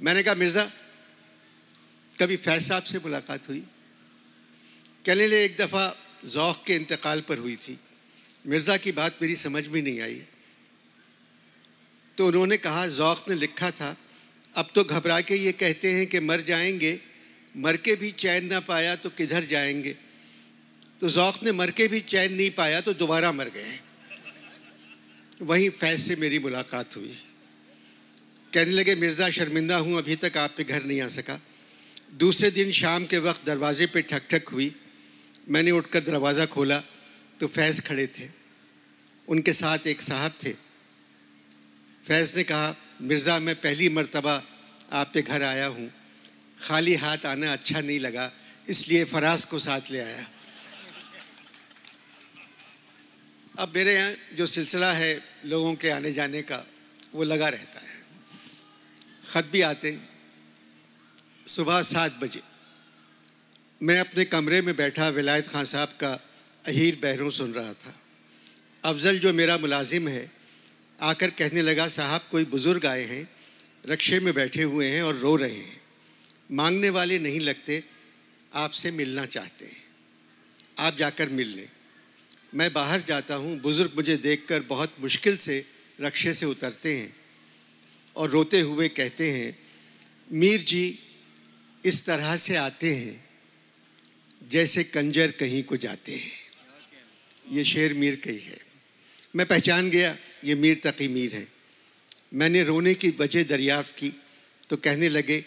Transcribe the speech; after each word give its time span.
मैंने 0.00 0.22
कहा, 0.22 0.34
मिर्ज़ा, 0.34 0.70
कभी 2.20 2.36
फैज 2.36 2.68
साहब 2.68 2.82
से 2.82 2.98
मुलाकात 2.98 3.48
हुई? 3.48 3.60
कहने 5.06 5.26
लगे, 5.26 5.44
एक 5.44 5.56
दफ़ा 5.56 5.96
जौक 6.24 6.64
के 6.66 6.74
इंतकाल 6.74 7.20
पर 7.20 7.38
हुई 7.38 7.56
थी। 7.56 7.78
मिर्ज़ा 8.46 8.76
की 8.76 8.92
बात 8.92 9.18
मेरी 9.22 9.36
समझ 9.36 9.66
में 9.68 9.82
नहीं 9.82 10.00
आई। 10.00 10.22
तो 12.18 12.26
उन्होंने 12.26 12.56
कहा, 12.56 12.86
जौक 12.86 13.24
ने 13.28 13.34
लिखा 13.34 13.70
था। 13.70 13.96
अब 14.54 14.68
तो 14.74 14.84
घबरा 14.84 15.20
के 15.20 15.34
ये 15.34 15.52
कहते 15.52 15.92
हैं 15.92 16.06
कि 16.06 16.20
मर 16.20 16.40
जाएँगे। 16.40 17.00
मर 17.56 17.76
के 17.76 17.96
भी 17.96 18.10
चैन 18.10 18.46
ना 18.46 18.60
पाया 18.60 18.96
तो 18.96 19.10
किधर 19.10 19.44
जाएँगे? 19.44 19.96
तो 21.00 21.10
जौक 21.10 21.42
ने 21.42 21.52
मर 21.52 21.70
के 21.70 21.88
भी 21.88 22.00
चैन 22.00 22.32
नहीं 22.32 22.50
पाया 22.50 22.80
तो 22.80 22.92
दोबारा 22.94 23.32
मर 23.32 23.48
गए 23.48 23.80
वहीं 25.42 25.70
फैज 25.70 26.00
से 26.00 26.16
मेरी 26.16 26.38
मुलाकात 26.38 26.96
हुई। 26.96 27.27
कहने 28.52 28.72
लगे, 28.72 28.94
मिर्ज़ा, 28.94 29.28
शर्मिंदा 29.30 29.76
हूँ, 29.78 29.98
अभी 29.98 30.16
तक 30.16 30.36
आप 30.38 30.54
पे 30.56 30.64
घर 30.64 30.82
नहीं 30.84 31.00
आ 31.00 31.08
सका। 31.10 31.38
दूसरे 32.14 32.50
दिन 32.50 32.70
शाम 32.72 33.04
के 33.06 33.18
वक्त 33.20 33.44
दरवाजे 33.46 33.86
पे 33.86 34.02
ठक 34.02 34.22
ठक 34.30 34.48
हुई। 34.48 34.74
मैंने 35.48 35.70
उठकर 35.70 36.00
दरवाज़ा 36.02 36.46
खोला 36.46 36.78
तो 37.40 37.46
फैज़ 37.46 37.80
खड़े 37.82 38.06
थे। 38.08 38.28
उनके 39.28 39.52
साथ 39.52 39.86
एक 39.86 40.00
साहब 40.00 40.32
थे। 40.44 40.52
फैज़ 42.04 42.36
ने 42.36 42.42
कहा, 42.44 42.74
मिर्ज़ा, 43.02 43.38
मैं 43.38 43.54
पहली 43.56 43.88
मर्तबा 43.90 44.42
आप 44.92 45.10
पे 45.14 45.22
घर 45.22 45.42
आया 45.44 45.66
हूँ। 45.68 45.90
खाली 46.58 46.94
हाथ 46.96 47.26
आना 47.26 47.52
अच्छा 47.52 47.80
नहीं 47.80 47.98
लगा, 48.00 48.30
इसलिए 48.66 49.04
फराज 49.06 49.44
को 49.44 49.58
साथ 49.58 49.90
ले 49.90 50.00
आया। 50.00 50.24
अब 53.54 53.72
मेरे 53.74 53.94
यहाँ 53.94 54.12
जो 54.36 54.46
सिलसिला 54.48 54.92
है 54.92 55.12
लोगों 55.44 55.74
के 55.74 55.88
आने 55.90 56.12
जाने 56.12 56.42
का, 56.42 56.64
वो 57.14 57.22
लगा 57.24 57.48
रहता 57.48 57.80
है। 57.80 57.87
ख़त 59.28 59.44
भी 59.44 59.60
आते 59.60 59.98
सुबह 61.46 61.82
सात 61.82 62.12
बजे। 62.12 62.40
मैं 63.82 64.00
अपने 64.00 64.24
कमरे 64.24 64.62
में 64.62 64.76
बैठा 64.76 65.08
विलायत 65.08 65.48
खान 65.48 65.64
साहब 65.64 65.88
का 65.88 66.20
अहीर 66.66 66.98
बहरों 67.02 67.30
सुन 67.30 67.52
रहा 67.52 67.72
था। 67.72 68.00
अफजल 68.84 69.18
जो 69.18 69.32
मेरा 69.32 69.58
मुलाजिम 69.58 70.08
है, 70.08 70.32
आकर 71.00 71.30
कहने 71.30 71.62
लगा, 71.62 71.88
साहब, 71.88 72.20
कोई 72.30 72.44
बुज़ुर्ग 72.44 72.86
आए 72.86 73.04
हैं, 73.04 73.30
रक्षे 73.86 74.20
में 74.20 74.34
बैठे 74.34 74.62
हुए 74.62 74.88
हैं 74.88 75.02
और 75.02 75.16
रो 75.16 75.36
रहे 75.36 75.56
हैं। 75.56 75.80
मांगने 76.52 76.90
वाले 76.90 77.18
नहीं 77.18 77.40
लगते, 77.40 77.84
आपसे 78.54 78.90
मिलना 78.90 79.26
चाहते 79.26 79.64
हैं। 79.64 79.84
आप 80.78 80.96
जाकर 80.96 81.28
मिल 81.28 81.48
लें। 81.48 81.68
मैं 82.54 82.72
बाहर 82.72 83.00
जाता 83.00 83.34
हूँ, 83.34 83.60
बुज़ुर्ग 83.60 83.92
मुझे 83.96 84.16
देखकर 84.16 84.60
बहुत 84.60 84.94
मुश्किल 85.00 85.36
से 85.36 85.66
रक्षे 86.00 86.34
से 86.34 86.46
उतरते 86.46 86.96
हैं। 86.96 87.17
और 88.18 88.30
रोते 88.30 88.60
हुए 88.60 88.88
कहते 88.88 89.30
हैं, 89.30 89.58
मीर 90.30 90.60
जी, 90.60 90.98
इस 91.84 92.04
तरह 92.04 92.36
से 92.36 92.56
आते 92.56 92.94
हैं 92.94 93.24
जैसे 94.42 94.84
कंजर 94.84 95.30
कहीं 95.30 95.62
को 95.62 95.76
जाते 95.76 96.14
हैं। 96.14 96.32
ये 97.50 97.64
शेर 97.64 97.94
मीर 97.94 98.16
का 98.16 98.30
ही 98.30 98.42
मैं 99.36 99.46
पहचान 99.46 99.90
गया, 99.90 100.16
ये 100.44 100.54
मीर 100.54 100.80
तकी 100.84 101.08
मीर 101.08 101.34
है। 101.36 101.46
मैंने 102.34 102.62
रोने 102.62 102.94
की 102.94 103.08
वजह 103.18 103.42
दरियाफ्त 103.44 103.94
की 103.96 104.12
तो 104.70 104.76
कहने 104.76 105.08
लगे, 105.08 105.44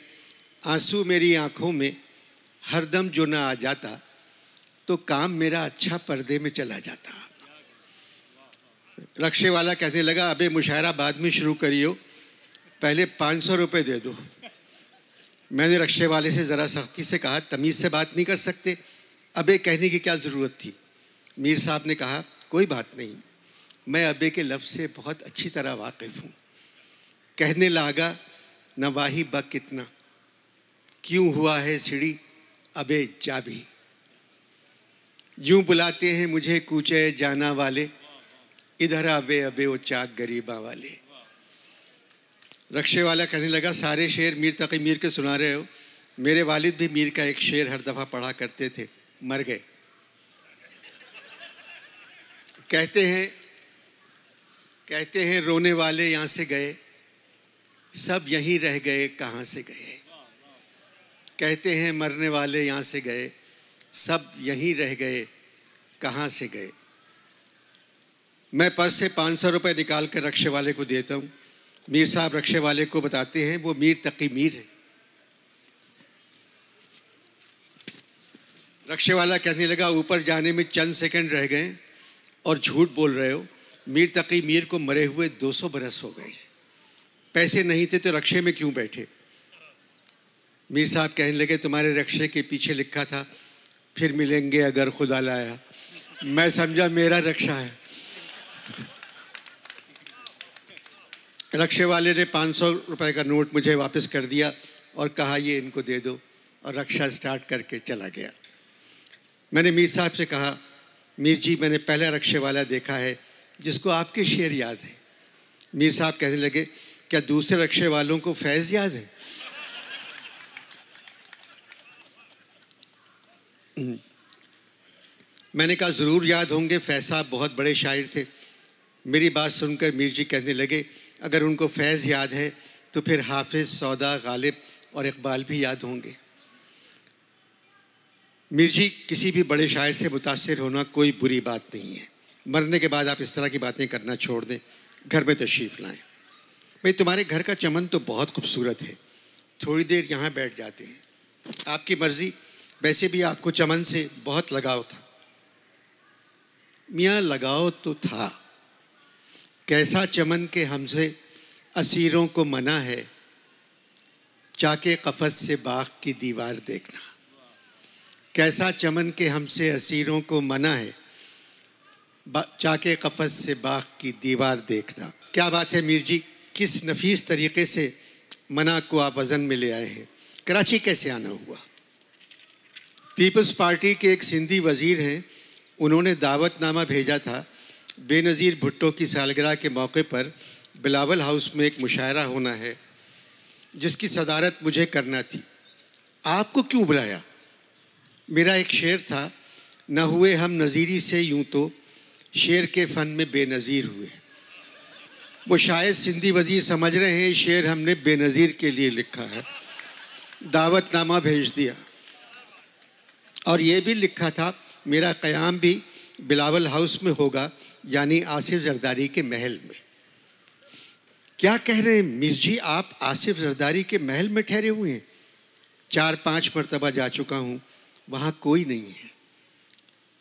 आँसू 0.66 1.04
मेरी 1.04 1.34
आँखों 1.36 1.72
में 1.72 1.96
हरदम 2.64 3.10
जो 3.10 3.26
ना 3.26 3.40
आ 3.50 3.54
जाता 3.54 3.90
तो 4.88 4.98
काम 4.98 5.32
मेरा 5.32 5.64
अच्छा 5.66 5.98
पर्दे 5.98 6.40
में 6.40 6.50
चला 6.50 6.80
जाता। 6.80 7.12
रक्षे 9.20 9.50
वाला 9.50 9.74
कहने 9.74 10.02
लगा, 10.02 10.30
अबे, 10.32 10.50
मुशायरा 10.50 10.92
बाद 10.92 11.18
में 11.18 11.30
शुरू 11.30 11.54
करियो। 11.54 11.98
पहले 12.82 13.06
पाँच 13.06 13.44
सौ 13.44 13.56
रुपये 13.56 13.84
दे 13.84 14.00
दो। 14.00 14.18
मैंने 15.52 15.78
रक्षे 15.78 16.08
वाले 16.08 16.32
से 16.32 16.46
ज़रा 16.46 16.68
सख्ती 16.68 17.04
से 17.04 17.18
कहा, 17.18 17.40
तमीज़ 17.40 17.82
से 17.82 17.90
बात 17.90 18.12
नहीं 18.16 18.26
कर 18.26 18.36
सकते। 18.36 18.78
अबे 19.36 19.58
कहने 19.58 19.90
की 19.90 20.00
क्या 20.00 20.16
ज़रूरत 20.16 20.52
थी? 20.52 20.74
मीर 21.40 21.60
साहब 21.60 21.84
ने 21.88 21.96
कहा, 21.96 22.24
कोई 22.50 22.66
बात 22.66 22.86
नहीं। 22.98 23.16
मैं 23.90 24.06
अबे 24.06 24.30
के 24.30 24.44
लफ्ज़ 24.44 24.66
से 24.66 24.88
बहुत 24.88 25.22
अच्छी 25.22 25.50
तरह 25.50 25.74
वाकिफ़ 25.74 26.20
हूँ। 26.20 26.34
कहने 27.38 27.70
लगा 27.70 28.18
न 28.80 28.84
नवाही 28.84 29.24
बक 29.24 29.50
कितना। 29.50 29.88
क्यों 31.04 31.34
हुआ 31.34 31.60
है 31.60 31.78
सीढ़ी? 31.80 32.20
अबे 32.78 33.16
जा 33.22 33.40
भी 33.40 33.64
यूँ 35.40 35.64
बुलाते 35.64 36.12
हैं 36.12 36.28
मुझे 36.28 36.60
कूचे 36.60 37.12
जाना 37.12 37.52
वाले। 37.52 37.90
इधर 38.80 39.06
अबे 39.06 39.42
अबे 39.42 39.66
वो 39.66 39.78
चाक 39.78 40.16
गरीबा 40.18 40.60
वाले। 40.60 41.11
रक्षे 42.72 43.04
वाला 43.04 43.26
कहने 43.26 43.48
लगा, 43.48 43.72
सारे 43.72 44.10
शेर 44.10 44.36
मीर 44.36 44.56
तकी 44.60 44.80
मीर 44.80 44.98
के 44.98 45.10
सुना 45.10 45.36
रहे 45.36 45.54
हो। 45.54 45.66
मेरे 46.20 46.42
वालिद 46.44 46.76
भी 46.78 46.88
मीर 46.88 47.10
का 47.10 47.24
एक 47.24 47.40
शेर 47.40 47.70
हर 47.70 47.82
दफ़ा 47.82 48.04
पढ़ा 48.04 48.32
करते 48.32 48.70
थे, 48.70 48.88
मर 49.24 49.42
गए। 49.42 49.62
कहते 52.72 53.06
हैं 53.08 53.28
कहते 54.88 55.24
हैं, 55.24 55.42
रोने 55.42 55.74
वाले 55.74 56.10
यहाँ 56.12 56.28
से 56.28 56.46
गए। 56.46 56.76
सब 57.96 58.26
यहीं 58.28 58.60
रह 58.60 58.78
गए, 58.80 59.08
कहाँ 59.08 59.44
से 59.44 59.62
गए? 59.64 60.00
कहते 61.40 61.76
हैं, 61.76 61.92
मरने 61.92 62.30
वाले 62.30 62.64
यहाँ 62.64 62.82
से 62.82 63.02
गए। 63.02 63.32
सब 63.94 64.32
यहीं 64.40 64.74
रह 64.76 64.94
गए, 64.96 65.22
कहाँ 66.02 66.28
से 66.30 66.48
गए? 66.48 66.70
मैं 68.54 68.76
पर्स 68.76 68.96
से 68.96 69.10
पाँच 69.10 69.40
सौ 69.40 69.50
रुपये 69.50 69.74
निकाल 69.74 70.08
कर 70.08 70.24
रक्षे 70.24 70.50
वाले 70.50 70.74
को 70.74 70.86
देता 70.86 71.16
हूँ। 71.16 71.32
मीर 71.90 72.08
साहब 72.08 72.36
रक्षे 72.36 72.60
वाले 72.60 72.86
को 72.86 73.02
बताते 73.02 73.44
हैं, 73.44 73.58
वो 73.58 73.74
मीर 73.74 74.02
तकी 74.06 74.30
मीर 74.30 74.54
है। 74.54 74.66
रक्षे 78.92 79.14
वाला 79.14 79.38
कहने 79.38 79.66
लगा, 79.66 79.90
ऊपर 79.90 80.22
जाने 80.22 80.52
में 80.52 80.64
चंद 80.64 80.94
सेकंड 80.94 81.34
रह 81.34 81.46
गए 81.46 81.76
और 82.46 82.60
झूठ 82.60 82.92
बोल 82.92 83.14
रहे 83.14 83.32
हो। 83.32 83.48
मीर 83.90 84.12
तकी 84.16 84.42
मीर 84.42 84.66
को 84.66 84.80
मरे 84.80 85.06
हुए 85.06 85.30
200 85.30 85.70
बरस 85.70 86.04
हो 86.04 86.10
गए। 86.10 86.34
पैसे 87.34 87.64
नहीं 87.64 87.88
थे 87.88 87.98
तो 87.98 88.12
रक्षे 88.12 88.42
में 88.42 88.54
क्यों 88.54 88.74
बैठे? 88.74 89.08
मीर 90.72 90.88
साहब 90.88 91.12
कहने 91.12 91.32
लगे, 91.32 91.58
तुम्हारे 91.58 91.94
रक्षे 91.94 92.28
के 92.28 92.42
पीछे 92.42 92.74
लिखा 92.74 93.06
था, 93.06 93.28
फिर 93.98 94.14
मिलेंगे 94.14 94.62
अगर 94.62 94.90
खुदा 94.90 95.20
लाया। 95.20 95.60
मैं 96.24 96.50
समझा 96.50 96.88
मेरा 96.90 97.18
रक्षा 97.18 97.56
है। 97.56 97.80
रक्षे 101.56 101.84
वाले 101.84 102.14
ने 102.14 102.26
पाँच 102.26 102.56
सौ 102.56 102.72
रुपये 102.72 103.12
का 103.14 103.24
नोट 103.24 103.54
मुझे 103.54 103.76
वापस 103.76 104.08
कर 104.08 104.26
दिया 104.26 104.54
और 104.96 105.08
कहा, 105.08 105.38
ये 105.38 105.58
इनको 105.58 105.82
दे 105.82 106.00
दो। 106.00 106.20
और 106.66 106.76
रक्षा 106.76 107.10
स्टार्ट 107.10 107.46
करके 107.50 107.80
चला 107.80 108.08
गया। 108.08 108.32
मैंने 109.54 109.72
मीर 109.72 109.90
साहब 109.90 110.12
से 110.12 110.26
कहा, 110.26 110.58
मीर 111.20 111.40
जी, 111.40 111.56
मैंने 111.56 111.78
पहला 111.78 112.10
रक्षे 112.10 112.38
वाला 112.38 112.64
देखा 112.64 112.96
है 112.96 113.20
जिसको 113.62 113.90
आपके 113.90 114.26
शेर 114.26 114.54
याद 114.54 114.78
है। 114.84 114.98
मीर 115.76 115.92
साहब 115.92 116.14
कहने 116.14 116.36
लगे, 116.36 116.64
क्या 117.10 117.20
दूसरे 117.20 117.64
रक्षे 117.64 117.88
वालों 117.88 118.20
को 118.20 118.34
फैज़ 118.34 118.74
याद 118.74 118.94
है। 118.94 119.12
मैंने 125.56 125.76
कहा, 125.76 125.90
ज़रूर 125.90 126.26
याद 126.26 126.52
होंगे, 126.52 126.78
फैज़ 126.78 127.06
साहब 127.06 127.30
बहुत 127.30 127.56
बड़े 127.56 127.76
शायर 127.76 128.10
थे। 128.16 128.26
मेरी 129.08 129.30
बात 129.30 129.52
सुनकर 129.52 129.92
मीर 129.92 130.12
जी 130.12 130.24
कहने 130.24 130.54
लगे 130.54 130.86
अगर 131.22 131.44
उनको 131.44 131.68
फैज़ 131.68 132.08
याद 132.08 132.34
है 132.34 132.58
तो 132.94 133.02
फिर 133.02 133.22
हाफिज़, 133.22 133.68
सौदा, 133.68 134.18
गालिब 134.18 134.58
और 134.96 135.06
इकबाल 135.06 135.44
भी 135.44 135.64
याद 135.64 135.82
होंगे। 135.82 136.18
मीर 138.54 138.72
जी, 138.72 138.90
किसी 138.90 139.32
भी 139.32 139.44
बड़े 139.44 139.68
शायर 139.68 139.94
से 139.94 140.10
मुतासर 140.10 140.60
होना 140.60 140.84
कोई 140.84 141.12
बुरी 141.12 141.40
बात 141.40 141.64
नहीं 141.76 141.96
है। 141.96 142.10
मरने 142.48 142.80
के 142.80 142.88
बाद 142.88 143.08
आप 143.08 143.22
इस 143.22 143.34
तरह 143.34 143.48
की 143.48 143.58
बातें 143.58 143.88
करना 143.88 144.16
छोड़ 144.16 144.46
दें। 144.46 144.60
घर 145.08 145.24
में 145.24 145.36
तशरीफ़ 145.36 145.82
लाएँ। 145.82 145.98
भाई, 146.84 146.92
तुम्हारे 146.92 147.24
घर 147.24 147.42
का 147.42 147.54
चमन 147.54 147.88
तो 147.88 148.00
बहुत 148.00 148.30
खूबसूरत 148.30 148.82
है। 148.82 148.98
थोड़ी 149.66 149.84
देर 149.84 150.08
यहाँ 150.12 150.34
बैठ 150.34 150.58
जाते 150.58 150.84
हैं। 150.84 151.04
आपकी 151.68 151.96
मर्ज़ी, 151.96 152.34
वैसे 152.84 153.08
भी 153.08 153.22
आपको 153.22 153.52
चमन 153.52 153.84
से 153.84 154.10
बहुत 154.24 154.54
लगाव 154.54 154.84
था। 154.84 155.08
मियाँ, 156.92 157.22
लगाव 157.22 157.70
तो 157.70 157.94
था। 157.94 158.41
कैसा 159.72 160.06
चमन 160.06 160.50
के 160.54 160.64
हमसे 160.64 161.16
असीरों 161.76 162.28
को 162.28 162.44
मना 162.46 162.80
है 162.80 163.08
चाके 164.60 164.96
कफस 164.96 165.34
से 165.48 165.56
बाग 165.56 165.86
की 166.04 166.14
दीवार 166.14 166.56
देखना। 166.56 167.00
कैसा 168.36 168.72
चमन 168.72 169.14
के 169.18 169.28
हमसे 169.28 169.70
असीरों 169.70 170.22
को 170.22 170.42
मना 170.42 170.74
है 170.76 170.96
चाके 172.60 172.96
कफस 172.96 173.32
से 173.46 173.54
बाग 173.54 173.84
की 174.02 174.12
दीवार 174.12 174.60
देखना। 174.68 175.12
क्या 175.34 175.50
बात 175.50 175.74
है 175.74 175.82
मीर 175.82 176.02
जी, 176.02 176.24
किस 176.56 176.84
नफीस 176.86 177.28
तरीके 177.28 177.66
से 177.66 177.98
मना 178.52 178.80
को 178.80 179.00
आप 179.00 179.18
वज़न 179.18 179.42
में 179.42 179.56
ले 179.56 179.72
आए 179.72 179.88
हैं? 179.88 180.10
कराची 180.48 180.80
कैसे 180.80 181.10
आना 181.10 181.30
हुआ? 181.30 181.58
पीपल्स 183.16 183.52
पार्टी 183.52 183.96
के 183.96 184.12
एक 184.14 184.24
सिंधी 184.24 184.60
वज़ीर 184.60 185.02
हैं, 185.02 185.26
उन्होंने 185.80 186.16
दावतनामा 186.16 186.84
भेजा 186.84 187.20
था 187.20 187.46
बेनज़ीर 187.98 188.58
भुट्टो 188.62 188.92
की 188.92 189.08
सालगिरह 189.08 189.56
के 189.56 189.70
मौके 189.70 190.02
पर 190.04 190.34
बिलावल 190.84 191.22
हाउस 191.22 191.52
में 191.56 191.66
एक 191.66 191.80
मुशायरा 191.82 192.24
होना 192.24 192.54
है, 192.54 192.76
जिसकी 193.74 194.08
सदारत 194.08 194.60
मुझे 194.64 194.86
करना 194.86 195.22
थी। 195.22 195.44
आपको 196.26 196.64
क्यों 196.64 196.86
बुलाया? 196.86 197.22
मेरा 198.30 198.56
एक 198.56 198.72
शेर 198.72 199.02
था, 199.02 199.32
न 199.92 200.00
हुए 200.00 200.34
हम 200.36 200.52
नज़ीरी 200.54 201.00
से 201.02 201.22
यूँ 201.22 201.44
तो 201.44 201.72
शेर 202.34 202.66
के 202.66 202.86
फ़न 202.86 203.08
में 203.10 203.32
बेनज़ीर 203.32 203.86
हुए। 203.86 204.08
वो 205.50 205.58
शायद 205.58 205.96
सिंधी 205.96 206.32
वज़ीर 206.32 206.62
समझ 206.64 206.96
रहे 206.96 207.14
हैं, 207.14 207.34
शेर 207.34 207.68
हमने 207.68 207.96
बेनज़ीर 207.98 208.52
के 208.60 208.72
लिए 208.72 208.90
लिखा 208.90 209.24
है। 209.24 209.44
दावतनामा 210.46 211.20
भेज 211.20 211.50
दिया। 211.50 211.76
और 213.48 213.62
ये 213.62 213.80
भी 213.82 213.94
लिखा 213.94 214.30
था, 214.30 214.54
मेरा 214.88 215.12
क़याम 215.14 215.60
भी 215.60 215.82
बिलावल 216.22 216.68
हाउस 216.68 217.00
में 217.04 217.12
होगा 217.12 217.52
यानी 217.90 218.22
आसिफ 218.22 218.62
जरदारी 218.62 219.08
के 219.08 219.22
महल 219.22 219.60
में। 219.64 219.82
क्या 221.40 221.58
कह 221.58 221.82
रहे 221.82 221.96
हैं, 221.96 222.04
मिर्जी, 222.04 222.58
आप 222.58 223.00
आसिफ 223.02 223.40
जरदारी 223.40 223.84
के 223.84 223.98
महल 223.98 224.30
में 224.30 224.44
ठहरे 224.44 224.68
हुए 224.68 224.92
हैं? 224.92 225.08
चार 225.92 226.16
पाँच 226.16 226.52
मरतबा 226.58 226.90
जा 226.90 227.08
चुका 227.08 227.38
हूँ, 227.38 227.62
वहाँ 228.10 228.38
कोई 228.42 228.66
नहीं 228.66 228.86
है। 228.86 229.12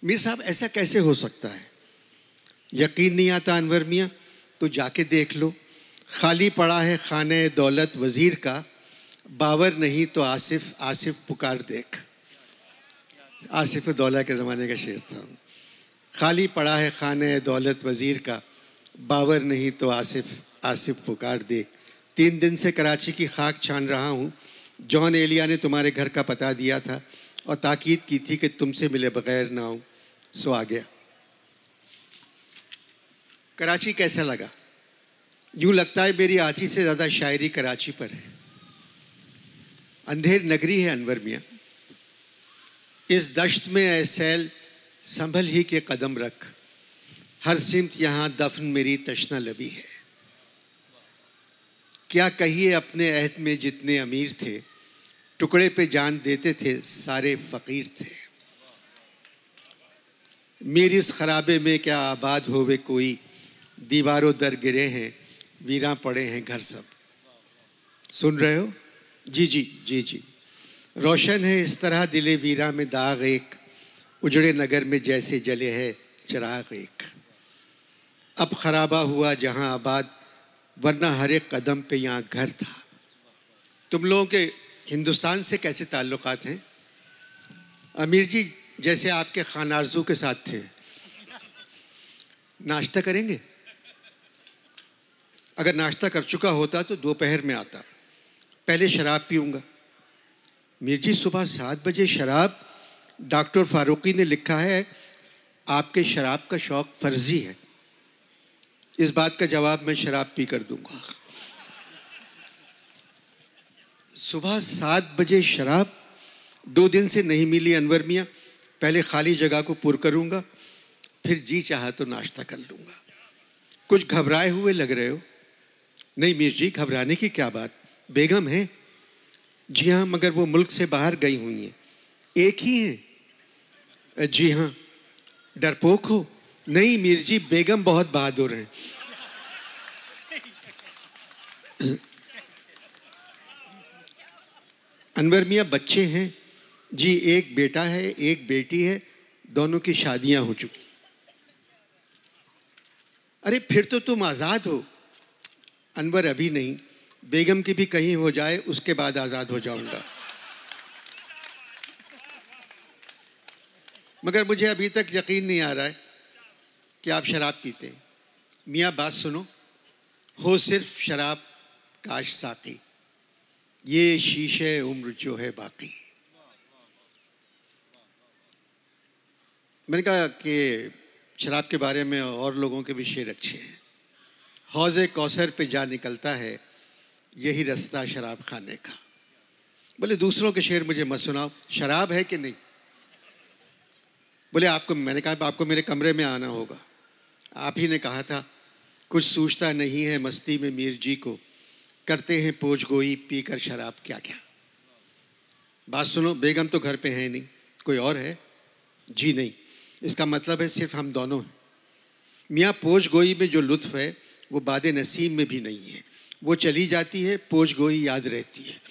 मीर 0.04 0.18
साहब, 0.18 0.42
ऐसा 0.42 0.66
कैसे 0.66 0.98
हो 0.98 1.14
सकता 1.14 1.48
है? 1.48 1.70
यकीन 2.74 3.14
नहीं 3.14 3.30
आता 3.30 3.56
अनवर 3.56 3.84
मियाँ 3.84 4.10
तो 4.60 4.68
जाके 4.68 5.04
देख 5.04 5.36
लो। 5.36 5.54
खाली 6.14 6.50
पड़ा 6.50 6.82
है 6.82 6.96
खाने 6.96 7.48
दौलत 7.48 7.96
वज़ीर 7.96 8.34
का, 8.34 8.64
बावर 9.30 9.76
नहीं 9.76 10.06
तो 10.06 10.22
आसिफ 10.22 10.74
आसिफ 10.80 11.16
पुकार 11.28 11.56
देख। 11.56 12.04
आसिफ 13.52 13.88
दौला 13.88 14.22
के 14.22 14.34
ज़माने 14.34 14.68
का 14.68 14.74
शेर 14.76 14.98
था। 14.98 15.36
खाली 16.14 16.46
पड़ा 16.48 16.76
है 16.76 16.90
खाने 16.90 17.38
दौलत 17.40 17.84
वज़ीर 17.84 18.18
का। 18.18 18.40
बावर 19.00 19.42
नहीं 19.42 19.70
तो 19.72 19.88
आसिफ 19.90 20.26
आसिफ 20.64 20.96
पुकार 21.06 21.42
देख 21.48 21.66
तीन 22.16 22.38
दिन 22.38 22.56
से 22.56 22.72
कराची 22.72 23.12
की 23.12 23.26
खाक 23.28 23.60
छान 23.62 23.86
रहा 23.88 24.08
हूँ। 24.08 24.32
जॉन 24.82 25.14
एलिया 25.14 25.46
ने 25.46 25.56
तुम्हारे 25.56 25.90
घर 25.90 26.08
का 26.08 26.22
पता 26.24 26.52
दिया 26.52 26.80
था 26.80 27.00
और 27.46 27.56
ताकीद 27.56 28.00
की 28.08 28.18
थी 28.20 28.36
कि 28.36 28.48
तुमसे 28.50 28.88
मिले 28.88 29.08
बगैर 29.10 29.50
ना 29.50 29.62
आऊँ 29.62 29.80
सो 30.34 30.52
आ 30.52 30.62
गया। 30.62 30.84
कराची 33.58 33.92
कैसा 33.92 34.22
लगा? 34.22 34.48
यूँ 35.54 35.72
लगता 35.74 36.02
है 36.02 36.12
मेरी 36.12 36.36
आती 36.40 36.66
से 36.66 36.82
ज़्यादा 36.82 37.08
शायरी 37.10 37.48
कराची 37.48 37.92
पर 37.92 38.10
है। 38.10 38.22
अंधेर 40.08 40.44
नगरी 40.44 40.80
है, 40.82 40.90
अनवर 40.90 41.20
मियाँ। 41.24 41.40
इस 43.08 43.34
दश्त 43.36 43.68
में 43.68 43.84
ऐसैल 43.84 44.50
संभल 45.04 45.46
ही 45.46 45.64
के 45.64 45.80
कदम 45.80 46.18
रख। 46.18 46.52
हर 47.44 47.58
सिमत 47.58 47.90
यहाँ 48.00 48.36
दफन 48.38 48.64
मेरी 48.64 48.96
तशना 48.96 49.38
लबी 49.38 49.68
है। 49.68 50.00
क्या 52.10 52.28
कहिए 52.28 52.72
अपने 52.72 53.10
अहद 53.10 53.34
में 53.38 53.58
जितने 53.58 53.98
अमीर 53.98 54.32
थे, 54.32 54.62
टुकड़े 55.38 55.68
पे 55.68 55.86
जान 55.86 56.20
देते 56.24 56.54
थे, 56.54 56.80
सारे 56.80 57.36
फ़कीर 57.36 57.90
थे। 58.00 58.30
मेरी 60.62 60.98
इस 60.98 61.12
खराबे 61.12 61.58
में 61.58 61.78
क्या 61.78 61.98
आबाद 61.98 62.46
होवे 62.46 62.76
कोई? 62.76 63.18
दीवारों 63.80 64.34
दर 64.40 64.54
गिरे 64.54 64.86
हैं, 64.86 65.18
वीरा 65.62 65.94
पड़े 65.94 66.24
हैं 66.24 66.44
घर 66.44 66.58
सब। 66.58 66.84
सुन 68.12 68.38
रहे 68.38 68.56
हो? 68.56 68.72
जी 69.28 69.46
जी 69.46 69.84
जी 69.86 70.02
जी। 70.02 70.24
रोशन 70.96 71.44
है 71.44 71.62
इस 71.62 71.80
तरह 71.80 72.06
दिले 72.06 72.36
वीरा 72.36 72.72
में 72.72 72.86
दाग 72.86 73.22
एक। 73.22 73.59
उजड़े 74.24 74.52
नगर 74.52 74.84
में 74.84 75.02
जैसे 75.02 75.40
जले 75.40 75.70
है 75.70 75.92
चिराग 76.28 76.72
एक। 76.72 77.02
अब 78.38 78.54
खराबा 78.54 78.98
हुआ 78.98 79.34
जहाँ 79.34 79.74
आबाद, 79.74 80.16
वरना 80.78 81.12
हर 81.12 81.32
एक 81.32 81.54
कदम 81.54 81.82
पे 81.82 81.96
यहाँ 81.96 82.22
घर 82.32 82.50
था। 82.50 82.82
तुम 83.90 84.04
लोगों 84.04 84.26
के 84.26 84.52
हिंदुस्तान 84.88 85.42
से 85.42 85.58
कैसे 85.58 85.84
ताल्लुकात 85.84 86.44
हैं? 86.44 86.64
अमीर 87.96 88.26
जी, 88.26 88.54
जैसे 88.80 89.08
आपके 89.08 89.42
खान 89.42 89.72
आरज़ू 89.72 90.02
के 90.02 90.14
साथ 90.14 90.34
थे। 90.34 90.62
नाश्ता 92.66 93.00
करेंगे? 93.00 93.40
अगर 95.58 95.74
नाश्ता 95.74 96.08
कर 96.08 96.22
चुका 96.22 96.50
होता 96.50 96.82
तो 96.82 96.96
दोपहर 96.96 97.42
में 97.42 97.54
आता। 97.54 97.82
पहले 98.66 98.88
शराब 98.88 99.26
पीऊँगा। 99.28 99.62
मीर 100.82 101.00
जी, 101.00 101.14
सुबह 101.14 101.44
सात 101.44 101.88
बजे 101.88 102.06
शराब 102.06 102.66
डॉक्टर 103.20 103.64
फारूकी 103.64 104.12
ने 104.12 104.24
लिखा 104.24 104.56
है, 104.56 104.86
आपके 105.68 106.04
शराब 106.04 106.48
का 106.50 106.58
शौक 106.58 106.94
फर्जी 107.00 107.38
है। 107.38 107.56
इस 108.98 109.10
बात 109.10 109.36
का 109.36 109.46
जवाब 109.46 109.82
मैं 109.82 109.94
शराब 109.94 110.32
पी 110.36 110.44
कर 110.44 110.58
दूँगा। 110.58 111.02
सुबह 114.16 114.60
सात 114.60 115.16
बजे 115.18 115.42
शराब, 115.42 115.92
दो 116.68 116.88
दिन 116.88 117.08
से 117.08 117.22
नहीं 117.22 117.46
मिली 117.46 117.74
अनवर 117.74 118.02
मियाँ। 118.02 118.26
पहले 118.80 119.02
खाली 119.02 119.34
जगह 119.34 119.60
को 119.60 119.74
पुर 119.74 119.96
करूँगा, 119.96 120.40
फिर 121.26 121.38
जी 121.38 121.62
चाहा 121.62 121.90
तो 121.90 122.04
नाश्ता 122.04 122.42
कर 122.42 122.58
लूँगा। 122.58 123.02
कुछ 123.88 124.06
घबराए 124.06 124.48
हुए 124.48 124.72
लग 124.72 124.90
रहे 124.90 125.08
हो? 125.08 125.20
नहीं 126.18 126.34
मीर 126.34 126.52
जी, 126.52 126.70
घबराने 126.70 127.16
की 127.16 127.28
क्या 127.28 127.50
बात? 127.50 127.70
बेगम 128.10 128.48
है? 128.48 128.68
जी 129.70 129.90
हाँ 129.90 130.06
मगर 130.06 130.30
वो 130.30 130.46
मुल्क 130.46 130.70
से 130.70 130.86
बाहर 130.86 131.16
गई 131.16 131.36
हुई 131.36 131.64
हैं। 131.64 131.74
एक 132.36 132.60
ही 132.60 132.86
है? 132.86 133.09
जी 134.26 134.50
हाँ 134.50 134.76
डरपोक 135.58 136.06
हो। 136.06 136.26
नहीं, 136.68 136.98
मीर 136.98 137.22
जी, 137.22 137.38
बेगम 137.38 137.84
बहुत 137.84 138.12
बहादुर 138.12 138.54
हैं। 138.54 138.70
अनवर 145.16 145.44
मियाँ, 145.44 145.64
बच्चे 145.64 146.04
हैं। 146.04 146.34
जी, 146.94 147.14
एक 147.16 147.54
बेटा 147.54 147.82
है, 147.82 148.10
एक 148.10 148.46
बेटी 148.46 148.82
है, 148.82 149.02
दोनों 149.50 149.78
की 149.78 149.94
शादियाँ 149.94 150.42
हो 150.42 150.54
चुकी। 150.54 150.86
अरे, 153.44 153.58
फिर 153.58 153.84
तो 153.84 154.00
तुम 154.00 154.22
आज़ाद 154.22 154.66
हो। 154.66 154.84
अनवर 155.96 156.26
अभी 156.26 156.50
नहीं, 156.50 156.76
बेगम 157.30 157.62
की 157.62 157.74
भी 157.74 157.86
कहीं 157.86 158.16
हो 158.16 158.30
जाए, 158.30 158.58
उसके 158.58 158.94
बाद 158.94 159.18
आज़ाद 159.18 159.50
हो 159.50 159.60
जाऊँगा। 159.60 160.04
मगर 164.24 164.44
मुझे 164.44 164.66
अभी 164.66 164.88
तक 164.88 165.06
यकीन 165.12 165.44
नहीं 165.44 165.60
आ 165.60 165.72
रहा 165.72 165.84
है 165.84 166.00
कि 167.04 167.10
आप 167.10 167.24
शराब 167.24 167.60
पीते 167.62 167.86
हैं। 167.86 168.02
मियाँ, 168.68 168.94
बात 168.94 169.12
सुनो। 169.12 169.46
हो 170.44 170.58
सिर्फ़ 170.58 171.02
शराब, 171.02 171.38
काश 172.04 172.34
साकी। 172.34 172.80
ये 173.86 174.18
शीशे 174.18 174.80
उम्र 174.80 175.10
जो 175.10 175.36
है 175.36 175.50
बाकी। 175.50 175.94
मैंने 179.90 180.02
कहा 180.02 180.26
कि 180.26 180.90
शराब 181.40 181.68
के 181.70 181.76
बारे 181.76 182.04
में 182.04 182.20
और 182.20 182.54
लोगों 182.54 182.82
के 182.82 182.92
भी 182.92 183.04
शेर 183.04 183.28
अच्छे 183.28 183.58
हैं। 183.58 183.80
हौज 184.74 185.08
कौसर 185.14 185.50
पे 185.50 185.66
जा 185.66 185.84
निकलता 185.84 186.34
है, 186.34 186.60
यही 187.36 187.62
रास्ता 187.62 188.06
शराब 188.06 188.42
खाने 188.42 188.76
का। 188.76 189.02
बोले, 190.00 190.16
दूसरों 190.16 190.52
के 190.52 190.62
शेर 190.62 190.84
मुझे 190.84 191.04
मत 191.04 191.18
सुनाओ, 191.18 191.50
शराब 191.70 192.12
है 192.12 192.24
कि 192.24 192.38
नहीं? 192.38 192.54
बोले, 194.52 194.66
आपको, 194.66 194.94
मैंने 194.94 195.20
कहा, 195.20 195.36
आपको 195.42 195.66
मेरे 195.66 195.82
कमरे 195.82 196.12
में 196.12 196.24
आना 196.24 196.46
होगा। 196.46 196.86
आप 197.56 197.74
ही 197.78 197.88
ने 197.88 197.98
कहा 197.98 198.22
था, 198.22 198.50
कुछ 199.10 199.24
सूझता 199.24 199.72
नहीं 199.72 200.04
है 200.04 200.18
मस्ती 200.18 200.58
में 200.58 200.70
मीर 200.70 200.98
जी 201.02 201.16
को। 201.16 201.38
करते 202.06 202.42
हैं 202.42 202.58
पोज 202.58 202.84
गोई 202.84 203.16
पी 203.16 203.42
कर 203.42 203.58
शराब 203.58 203.94
क्या 204.04 204.18
क्या 204.18 204.36
बात 205.90 206.06
सुनो, 206.06 206.34
बेगम 206.34 206.66
तो 206.66 206.78
घर 206.78 206.96
पे 206.96 207.08
है 207.08 207.28
नहीं। 207.28 207.42
कोई 207.84 207.96
और 207.96 208.16
है? 208.16 208.38
जी 209.10 209.32
नहीं। 209.32 209.52
इसका 210.02 210.26
मतलब 210.26 210.62
है 210.62 210.68
सिर्फ़ 210.68 210.96
हम 210.96 211.12
दोनों 211.12 211.42
हैं। 211.42 211.54
मियाँ, 212.52 212.72
पोज 212.72 213.08
गोई 213.08 213.34
में 213.34 213.50
जो 213.50 213.60
लुत्फ 213.60 213.94
है, 213.94 214.16
वो 214.52 214.60
बाद 214.60 214.86
नसीम 214.86 215.32
में 215.32 215.46
भी 215.46 215.60
नहीं 215.60 215.90
है। 215.90 216.04
वो 216.44 216.54
चली 216.54 216.86
जाती 216.86 217.22
है, 217.22 217.36
पोज 217.36 217.72
गोई 217.72 218.02
याद 218.02 218.26
रहती 218.28 218.62
है। 218.62 218.82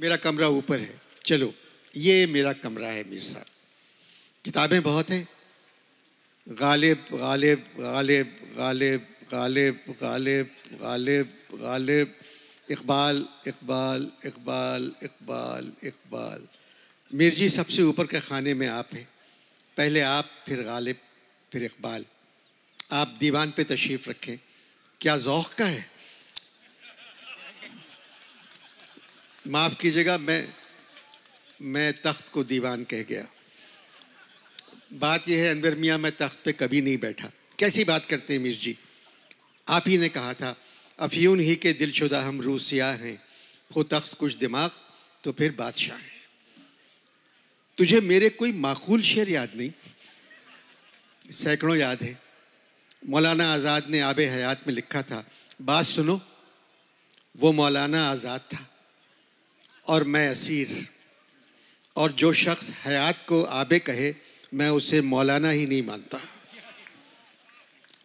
मेरा 0.00 0.16
कमरा 0.16 0.48
ऊपर 0.48 0.80
है। 0.80 1.00
चलो। 1.26 1.54
ये 1.96 2.26
मेरा 2.26 2.52
कमरा 2.52 2.88
है 2.88 3.04
मीर 3.10 3.22
साहब 3.22 3.46
किताबें 4.44 4.82
बहुत 4.82 5.10
हैं। 5.10 5.28
गालिब 6.48 7.04
गालिब 7.12 7.64
गालिब 7.80 8.54
गालिब 8.56 9.06
गालिब 9.32 9.84
गालिब 10.02 10.50
गालिब 10.82 11.38
गालिब, 11.54 12.14
इकबाल 12.70 13.28
इकबाल 13.46 14.12
इकबाल 14.26 14.92
इकबाल 15.02 15.72
इकबाल। 15.82 16.48
मीर 17.14 17.34
जी 17.34 17.48
सबसे 17.48 17.82
ऊपर 17.82 18.06
के 18.06 18.20
खाने 18.20 18.54
में 18.54 18.68
आप 18.68 18.94
हैं। 18.94 19.08
पहले 19.76 20.00
आप, 20.00 20.30
फिर 20.46 20.62
गालिब, 20.62 20.96
फिर 21.52 21.64
इकबाल। 21.64 22.04
आप 22.92 23.16
दीवान 23.20 23.50
पे 23.50 23.64
तशरीफ़ 23.64 24.10
रखें। 24.10 24.38
क्या 25.00 25.16
जौक 25.18 25.52
का 25.52 25.66
है? 25.66 25.90
माफ़ 29.46 29.74
कीजिएगा, 29.74 30.18
मैं 30.18 30.63
मैं 31.60 31.92
तख्त 32.02 32.28
को 32.28 32.44
दीवान 32.44 32.84
कह 32.84 33.02
गया। 33.02 33.26
बात 34.92 35.28
यह 35.28 35.42
है, 35.44 35.50
अनवर 35.50 35.74
मियाँ, 35.74 35.98
मैं 35.98 36.12
तख्त 36.12 36.38
पे 36.44 36.52
कभी 36.52 36.80
नहीं 36.80 36.98
बैठा। 36.98 37.30
कैसी 37.58 37.84
बात 37.84 38.06
करते 38.06 38.34
हैं 38.34 38.40
मीर 38.40 38.54
जी? 38.54 38.76
आप 39.66 39.84
ही 39.88 39.98
ने 39.98 40.08
कहा 40.08 40.32
था 40.34 40.56
अफयून 40.98 41.40
ही 41.40 41.54
के 41.56 41.72
दिलशुदा 41.72 42.20
हम 42.22 42.40
रूसिया 42.40 42.90
हैं। 42.92 43.18
हो 43.70 43.82
तख्त 43.82 44.14
कुछ 44.14 44.34
दिमाग 44.36 44.70
तो 45.24 45.32
फिर 45.32 45.52
बादशाह 45.52 45.96
हैं। 45.96 46.12
तुझे 47.78 48.00
मेरे 48.00 48.28
कोई 48.30 48.52
माकूल 48.52 49.02
शेर 49.02 49.28
याद 49.30 49.50
नहीं? 49.56 49.72
सैकड़ों 51.32 51.76
याद 51.76 52.02
है। 52.02 52.18
मौलाना 53.06 53.52
आज़ाद 53.52 53.88
ने 53.90 54.00
आब 54.00 54.20
हयात 54.20 54.66
में 54.66 54.74
लिखा 54.74 55.02
था, 55.02 55.24
बात 55.62 55.84
सुनो, 55.86 56.20
वो 57.34 57.52
मौलाना 57.52 58.10
आज़ाद 58.10 58.40
था 58.52 58.66
और 59.86 60.04
मैं 60.04 60.28
असीर 60.28 60.68
और 61.96 62.12
जो 62.12 62.32
शख्स 62.32 62.72
हयात 62.84 63.26
को 63.28 63.42
आबे 63.42 63.78
कहे, 63.78 64.14
मैं 64.54 64.70
उसे 64.70 65.00
मौलाना 65.00 65.50
ही 65.50 65.66
नहीं 65.66 65.82
मानता। 65.82 66.18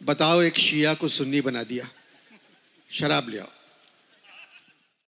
बताओ, 0.04 0.42
एक 0.42 0.58
शिया 0.58 0.94
को 0.94 1.08
सुन्नी 1.08 1.42
बना 1.42 1.64
दिया। 1.64 1.90
शराब 2.92 3.30
ले 3.30 3.40
आओ। 3.40 3.52